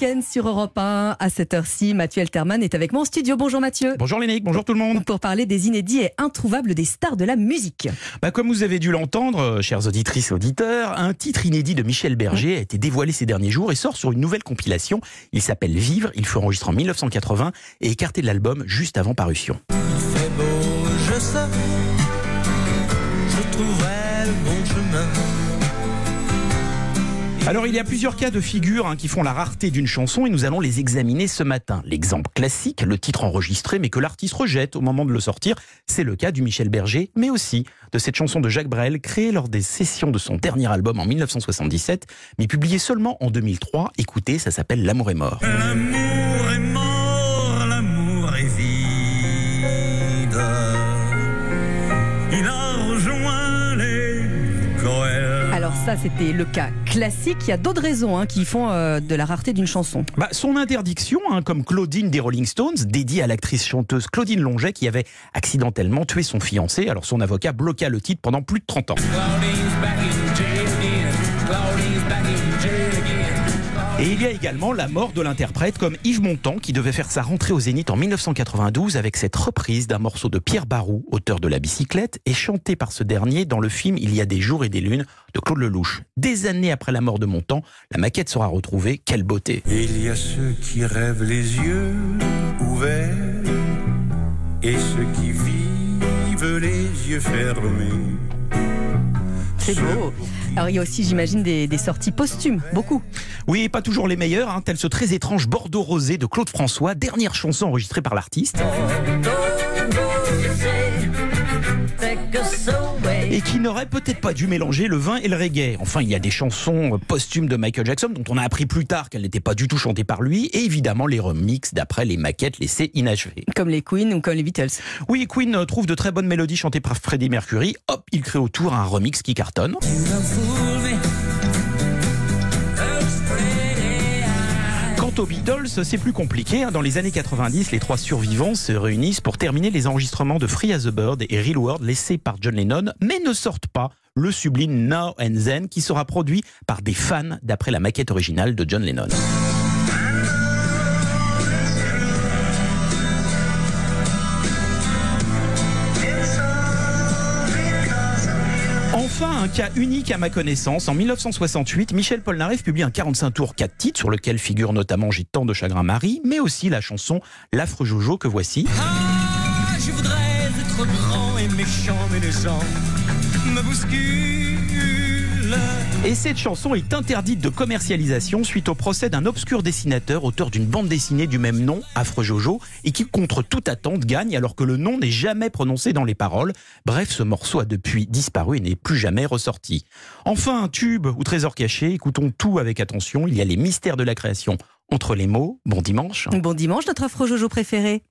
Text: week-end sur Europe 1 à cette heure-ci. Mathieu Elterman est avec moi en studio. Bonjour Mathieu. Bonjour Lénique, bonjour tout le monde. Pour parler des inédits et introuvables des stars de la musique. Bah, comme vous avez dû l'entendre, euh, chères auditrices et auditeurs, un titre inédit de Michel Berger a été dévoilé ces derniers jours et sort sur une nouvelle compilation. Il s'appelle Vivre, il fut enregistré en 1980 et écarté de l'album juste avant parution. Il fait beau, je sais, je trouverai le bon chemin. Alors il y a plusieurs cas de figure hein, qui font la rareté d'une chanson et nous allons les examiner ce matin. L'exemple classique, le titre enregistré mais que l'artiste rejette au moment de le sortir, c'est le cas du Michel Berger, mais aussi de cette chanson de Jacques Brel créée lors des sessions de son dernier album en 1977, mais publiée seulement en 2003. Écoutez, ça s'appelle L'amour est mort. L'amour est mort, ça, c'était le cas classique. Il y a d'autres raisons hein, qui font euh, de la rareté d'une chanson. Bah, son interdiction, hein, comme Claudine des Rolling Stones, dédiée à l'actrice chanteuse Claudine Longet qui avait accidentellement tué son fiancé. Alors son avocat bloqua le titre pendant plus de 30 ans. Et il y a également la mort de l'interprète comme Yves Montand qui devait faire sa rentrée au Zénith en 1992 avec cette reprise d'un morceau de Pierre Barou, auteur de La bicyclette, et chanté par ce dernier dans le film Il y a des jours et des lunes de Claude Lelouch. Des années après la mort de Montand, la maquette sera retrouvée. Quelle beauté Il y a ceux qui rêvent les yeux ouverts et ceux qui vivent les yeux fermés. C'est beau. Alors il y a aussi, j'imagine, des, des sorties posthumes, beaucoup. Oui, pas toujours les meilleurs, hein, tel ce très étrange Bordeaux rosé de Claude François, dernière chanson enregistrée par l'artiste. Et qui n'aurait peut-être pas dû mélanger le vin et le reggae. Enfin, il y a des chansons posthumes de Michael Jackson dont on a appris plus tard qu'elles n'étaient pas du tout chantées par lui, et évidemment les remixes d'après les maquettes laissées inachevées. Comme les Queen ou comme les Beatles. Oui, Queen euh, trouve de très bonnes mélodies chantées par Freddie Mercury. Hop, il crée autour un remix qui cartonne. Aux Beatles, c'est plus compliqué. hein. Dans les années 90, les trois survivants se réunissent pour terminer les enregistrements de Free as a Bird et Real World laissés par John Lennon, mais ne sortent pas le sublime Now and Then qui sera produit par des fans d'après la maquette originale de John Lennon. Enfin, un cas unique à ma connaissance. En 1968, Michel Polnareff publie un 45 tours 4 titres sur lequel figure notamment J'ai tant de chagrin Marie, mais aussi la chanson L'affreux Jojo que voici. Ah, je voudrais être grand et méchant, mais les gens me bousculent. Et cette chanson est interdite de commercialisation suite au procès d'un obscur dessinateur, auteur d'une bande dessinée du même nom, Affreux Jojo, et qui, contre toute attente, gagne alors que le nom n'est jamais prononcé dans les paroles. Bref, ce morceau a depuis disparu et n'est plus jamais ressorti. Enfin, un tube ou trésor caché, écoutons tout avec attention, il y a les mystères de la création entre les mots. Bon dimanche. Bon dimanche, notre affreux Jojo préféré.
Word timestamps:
week-end 0.00 0.20
sur 0.22 0.46
Europe 0.48 0.76
1 0.76 1.16
à 1.18 1.30
cette 1.30 1.54
heure-ci. 1.54 1.94
Mathieu 1.94 2.22
Elterman 2.22 2.62
est 2.62 2.74
avec 2.74 2.92
moi 2.92 3.02
en 3.02 3.04
studio. 3.04 3.36
Bonjour 3.36 3.60
Mathieu. 3.60 3.94
Bonjour 3.98 4.18
Lénique, 4.20 4.44
bonjour 4.44 4.64
tout 4.64 4.72
le 4.72 4.78
monde. 4.78 5.04
Pour 5.04 5.18
parler 5.18 5.46
des 5.46 5.66
inédits 5.66 6.00
et 6.00 6.10
introuvables 6.18 6.74
des 6.74 6.84
stars 6.84 7.16
de 7.16 7.24
la 7.24 7.36
musique. 7.36 7.88
Bah, 8.22 8.30
comme 8.30 8.48
vous 8.48 8.62
avez 8.62 8.78
dû 8.78 8.92
l'entendre, 8.92 9.40
euh, 9.40 9.62
chères 9.62 9.86
auditrices 9.86 10.30
et 10.30 10.34
auditeurs, 10.34 10.98
un 10.98 11.14
titre 11.14 11.46
inédit 11.46 11.74
de 11.74 11.82
Michel 11.82 12.16
Berger 12.16 12.56
a 12.56 12.60
été 12.60 12.78
dévoilé 12.78 13.12
ces 13.12 13.26
derniers 13.26 13.50
jours 13.50 13.72
et 13.72 13.74
sort 13.74 13.96
sur 13.96 14.12
une 14.12 14.20
nouvelle 14.20 14.42
compilation. 14.44 15.00
Il 15.32 15.42
s'appelle 15.42 15.76
Vivre, 15.76 16.10
il 16.14 16.26
fut 16.26 16.38
enregistré 16.38 16.70
en 16.70 16.74
1980 16.74 17.52
et 17.80 17.90
écarté 17.90 18.20
de 18.20 18.26
l'album 18.26 18.64
juste 18.66 18.98
avant 18.98 19.14
parution. 19.14 19.58
Il 19.70 20.18
fait 20.18 20.30
beau, 20.36 20.88
je 21.12 21.18
sais, 21.18 21.38
je 23.30 23.56
trouverai 23.56 24.26
le 24.26 24.32
bon 24.44 24.64
chemin. 24.64 25.47
Alors 27.48 27.66
il 27.66 27.74
y 27.74 27.78
a 27.78 27.84
plusieurs 27.84 28.14
cas 28.14 28.30
de 28.30 28.42
figure 28.42 28.86
hein, 28.86 28.94
qui 28.94 29.08
font 29.08 29.22
la 29.22 29.32
rareté 29.32 29.70
d'une 29.70 29.86
chanson 29.86 30.26
et 30.26 30.28
nous 30.28 30.44
allons 30.44 30.60
les 30.60 30.80
examiner 30.80 31.26
ce 31.26 31.42
matin. 31.42 31.80
L'exemple 31.86 32.30
classique, 32.34 32.82
le 32.82 32.98
titre 32.98 33.24
enregistré 33.24 33.78
mais 33.78 33.88
que 33.88 33.98
l'artiste 33.98 34.34
rejette 34.34 34.76
au 34.76 34.82
moment 34.82 35.06
de 35.06 35.14
le 35.14 35.18
sortir, 35.18 35.56
c'est 35.86 36.04
le 36.04 36.14
cas 36.14 36.30
du 36.30 36.42
Michel 36.42 36.68
Berger, 36.68 37.10
mais 37.16 37.30
aussi 37.30 37.64
de 37.90 37.98
cette 37.98 38.16
chanson 38.16 38.40
de 38.40 38.50
Jacques 38.50 38.68
Brel 38.68 39.00
créée 39.00 39.32
lors 39.32 39.48
des 39.48 39.62
sessions 39.62 40.10
de 40.10 40.18
son 40.18 40.36
dernier 40.36 40.70
album 40.70 41.00
en 41.00 41.06
1977, 41.06 42.06
mais 42.38 42.46
publiée 42.46 42.78
seulement 42.78 43.16
en 43.24 43.30
2003. 43.30 43.92
Écoutez, 43.96 44.38
ça 44.38 44.50
s'appelle 44.50 44.84
L'amour 44.84 45.10
est 45.10 45.14
mort. 45.14 45.40
L'amour 45.40 46.52
est 46.52 46.58
mort, 46.58 46.77
ça, 55.88 55.96
c'était 55.96 56.32
le 56.32 56.44
cas 56.44 56.68
classique. 56.84 57.38
Il 57.42 57.48
y 57.48 57.52
a 57.52 57.56
d'autres 57.56 57.80
raisons 57.80 58.18
hein, 58.18 58.26
qui 58.26 58.44
font 58.44 58.68
euh, 58.68 59.00
de 59.00 59.14
la 59.14 59.24
rareté 59.24 59.54
d'une 59.54 59.66
chanson. 59.66 60.04
Bah, 60.18 60.28
son 60.32 60.56
interdiction, 60.56 61.18
hein, 61.30 61.40
comme 61.40 61.64
Claudine 61.64 62.10
des 62.10 62.20
Rolling 62.20 62.44
Stones, 62.44 62.74
dédiée 62.84 63.22
à 63.22 63.26
l'actrice 63.26 63.64
chanteuse 63.64 64.06
Claudine 64.06 64.40
Longet 64.40 64.74
qui 64.74 64.86
avait 64.86 65.06
accidentellement 65.32 66.04
tué 66.04 66.22
son 66.22 66.40
fiancé. 66.40 66.88
Alors 66.90 67.06
son 67.06 67.22
avocat 67.22 67.52
bloqua 67.52 67.88
le 67.88 68.02
titre 68.02 68.20
pendant 68.20 68.42
plus 68.42 68.60
de 68.60 68.66
30 68.66 68.90
ans. 68.90 68.94
Et 74.00 74.12
il 74.12 74.22
y 74.22 74.26
a 74.26 74.30
également 74.30 74.72
la 74.72 74.86
mort 74.86 75.12
de 75.12 75.20
l'interprète 75.22 75.76
comme 75.76 75.96
Yves 76.04 76.22
Montand 76.22 76.58
qui 76.58 76.72
devait 76.72 76.92
faire 76.92 77.10
sa 77.10 77.20
rentrée 77.20 77.52
au 77.52 77.58
Zénith 77.58 77.90
en 77.90 77.96
1992 77.96 78.96
avec 78.96 79.16
cette 79.16 79.34
reprise 79.34 79.88
d'un 79.88 79.98
morceau 79.98 80.28
de 80.28 80.38
Pierre 80.38 80.66
Barou, 80.66 81.04
auteur 81.10 81.40
de 81.40 81.48
La 81.48 81.58
bicyclette, 81.58 82.20
et 82.24 82.32
chanté 82.32 82.76
par 82.76 82.92
ce 82.92 83.02
dernier 83.02 83.44
dans 83.44 83.58
le 83.58 83.68
film 83.68 83.98
Il 83.98 84.14
y 84.14 84.20
a 84.20 84.24
des 84.24 84.40
jours 84.40 84.64
et 84.64 84.68
des 84.68 84.80
lunes 84.80 85.04
de 85.34 85.40
Claude 85.40 85.58
Lelouch. 85.58 86.02
Des 86.16 86.46
années 86.46 86.70
après 86.70 86.92
la 86.92 87.00
mort 87.00 87.18
de 87.18 87.26
Montand, 87.26 87.62
la 87.90 87.98
maquette 87.98 88.28
sera 88.28 88.46
retrouvée. 88.46 88.98
Quelle 88.98 89.24
beauté 89.24 89.64
Il 89.66 90.00
y 90.00 90.08
a 90.08 90.14
ceux 90.14 90.54
qui 90.62 90.84
rêvent 90.84 91.24
les 91.24 91.56
yeux 91.56 91.96
ouverts 92.60 93.16
et 94.62 94.76
ceux 94.76 95.06
qui 95.20 95.32
vivent 95.32 96.56
les 96.58 97.10
yeux 97.10 97.20
fermés. 97.20 98.27
C'est 99.74 99.82
beau. 99.82 100.14
Alors 100.56 100.70
il 100.70 100.76
y 100.76 100.78
a 100.78 100.82
aussi, 100.82 101.04
j'imagine, 101.04 101.42
des, 101.42 101.66
des 101.66 101.76
sorties 101.76 102.10
posthumes, 102.10 102.62
beaucoup. 102.72 103.02
Oui, 103.46 103.68
pas 103.68 103.82
toujours 103.82 104.08
les 104.08 104.16
meilleurs, 104.16 104.48
hein, 104.48 104.62
tel 104.64 104.78
ce 104.78 104.86
très 104.86 105.12
étrange 105.12 105.46
Bordeaux 105.46 105.82
rosé 105.82 106.16
de 106.16 106.24
Claude 106.24 106.48
François, 106.48 106.94
dernière 106.94 107.34
chanson 107.34 107.66
enregistrée 107.66 108.00
par 108.00 108.14
l'artiste. 108.14 108.56
Et 113.38 113.40
qui 113.40 113.60
n'aurait 113.60 113.86
peut-être 113.86 114.20
pas 114.20 114.32
dû 114.32 114.48
mélanger 114.48 114.88
le 114.88 114.96
vin 114.96 115.18
et 115.18 115.28
le 115.28 115.36
reggae. 115.36 115.76
Enfin, 115.78 116.02
il 116.02 116.08
y 116.08 116.16
a 116.16 116.18
des 116.18 116.28
chansons 116.28 116.98
posthumes 117.06 117.46
de 117.46 117.54
Michael 117.54 117.86
Jackson 117.86 118.08
dont 118.08 118.24
on 118.30 118.36
a 118.36 118.42
appris 118.42 118.66
plus 118.66 118.84
tard 118.84 119.08
qu'elles 119.08 119.22
n'étaient 119.22 119.38
pas 119.38 119.54
du 119.54 119.68
tout 119.68 119.78
chantées 119.78 120.02
par 120.02 120.22
lui, 120.22 120.46
et 120.46 120.64
évidemment 120.64 121.06
les 121.06 121.20
remixes 121.20 121.72
d'après 121.72 122.04
les 122.04 122.16
maquettes 122.16 122.58
laissées 122.58 122.90
inachevées. 122.94 123.44
Comme 123.54 123.68
les 123.68 123.80
Queen 123.80 124.12
ou 124.12 124.20
comme 124.20 124.34
les 124.34 124.42
Beatles. 124.42 124.82
Oui, 125.08 125.28
Queen 125.28 125.54
euh, 125.54 125.64
trouve 125.66 125.86
de 125.86 125.94
très 125.94 126.10
bonnes 126.10 126.26
mélodies 126.26 126.56
chantées 126.56 126.80
par 126.80 126.96
Freddie 126.96 127.28
Mercury. 127.28 127.76
Hop, 127.86 128.04
il 128.10 128.22
crée 128.22 128.40
autour 128.40 128.74
un 128.74 128.82
remix 128.82 129.22
qui 129.22 129.34
cartonne. 129.34 129.76
Aux 135.18 135.26
Beatles, 135.26 135.68
c'est 135.84 135.98
plus 135.98 136.12
compliqué. 136.12 136.62
hein. 136.62 136.70
Dans 136.70 136.80
les 136.80 136.98
années 136.98 137.10
90, 137.10 137.72
les 137.72 137.80
trois 137.80 137.96
survivants 137.96 138.54
se 138.54 138.72
réunissent 138.72 139.20
pour 139.20 139.36
terminer 139.38 139.70
les 139.70 139.86
enregistrements 139.86 140.38
de 140.38 140.46
Free 140.46 140.72
as 140.72 140.86
a 140.86 140.90
Bird 140.90 141.24
et 141.28 141.40
Real 141.40 141.58
World 141.58 141.82
laissés 141.82 142.18
par 142.18 142.36
John 142.40 142.54
Lennon, 142.54 142.92
mais 143.00 143.18
ne 143.24 143.32
sortent 143.32 143.66
pas 143.66 143.90
le 144.14 144.30
sublime 144.30 144.86
Now 144.86 145.14
and 145.20 145.34
Then 145.44 145.68
qui 145.68 145.80
sera 145.80 146.04
produit 146.04 146.42
par 146.66 146.82
des 146.82 146.94
fans 146.94 147.38
d'après 147.42 147.70
la 147.70 147.80
maquette 147.80 148.10
originale 148.10 148.54
de 148.54 148.64
John 148.68 148.82
Lennon. 148.82 149.08
Enfin, 159.20 159.42
un 159.42 159.48
cas 159.48 159.70
unique 159.74 160.12
à 160.12 160.16
ma 160.16 160.30
connaissance. 160.30 160.86
En 160.86 160.94
1968, 160.94 161.92
Michel 161.92 162.20
Polnareff 162.20 162.62
publie 162.62 162.84
un 162.84 162.90
45 162.92 163.32
tours 163.32 163.56
4 163.56 163.76
titres 163.76 163.98
sur 163.98 164.10
lequel 164.10 164.38
figure 164.38 164.72
notamment 164.72 165.10
J'ai 165.10 165.24
tant 165.24 165.44
de 165.44 165.52
chagrin 165.52 165.82
Marie, 165.82 166.20
mais 166.24 166.38
aussi 166.38 166.68
la 166.68 166.80
chanson 166.80 167.20
L'affreux 167.52 167.84
Jojo 167.84 168.16
que 168.16 168.28
voici. 168.28 168.68
Ah, 168.78 169.76
je 169.84 169.90
voudrais 169.90 170.14
être 170.14 170.86
grand 170.86 171.36
et 171.36 171.48
méchant, 171.48 171.98
mais 172.12 172.20
les 172.20 172.30
gens 172.30 172.60
me 173.52 173.60
bousculent. 173.62 174.97
Et 176.04 176.14
cette 176.14 176.36
chanson 176.36 176.74
est 176.74 176.94
interdite 176.94 177.40
de 177.40 177.48
commercialisation 177.48 178.44
suite 178.44 178.68
au 178.68 178.74
procès 178.74 179.10
d'un 179.10 179.26
obscur 179.26 179.62
dessinateur, 179.62 180.24
auteur 180.24 180.50
d'une 180.50 180.64
bande 180.64 180.88
dessinée 180.88 181.26
du 181.26 181.38
même 181.38 181.58
nom, 181.58 181.80
Affreux 181.94 182.22
Jojo, 182.22 182.60
et 182.84 182.92
qui, 182.92 183.04
contre 183.04 183.42
toute 183.42 183.68
attente, 183.68 184.06
gagne 184.06 184.36
alors 184.36 184.54
que 184.54 184.64
le 184.64 184.76
nom 184.76 184.98
n'est 184.98 185.10
jamais 185.10 185.50
prononcé 185.50 185.92
dans 185.92 186.04
les 186.04 186.14
paroles. 186.14 186.52
Bref, 186.86 187.10
ce 187.10 187.22
morceau 187.22 187.60
a 187.60 187.64
depuis 187.64 188.06
disparu 188.06 188.58
et 188.58 188.60
n'est 188.60 188.76
plus 188.76 188.96
jamais 188.96 189.26
ressorti. 189.26 189.84
Enfin, 190.24 190.62
un 190.62 190.68
tube 190.68 191.06
ou 191.06 191.24
trésor 191.24 191.54
caché, 191.54 191.92
écoutons 191.92 192.30
tout 192.36 192.58
avec 192.58 192.80
attention, 192.80 193.26
il 193.26 193.34
y 193.34 193.40
a 193.40 193.44
les 193.44 193.56
mystères 193.56 193.96
de 193.96 194.04
la 194.04 194.14
création 194.14 194.56
entre 194.90 195.14
les 195.14 195.26
mots. 195.26 195.60
Bon 195.66 195.82
dimanche. 195.82 196.28
Bon 196.32 196.54
dimanche, 196.54 196.86
notre 196.86 197.02
affreux 197.02 197.26
Jojo 197.26 197.48
préféré. 197.48 198.02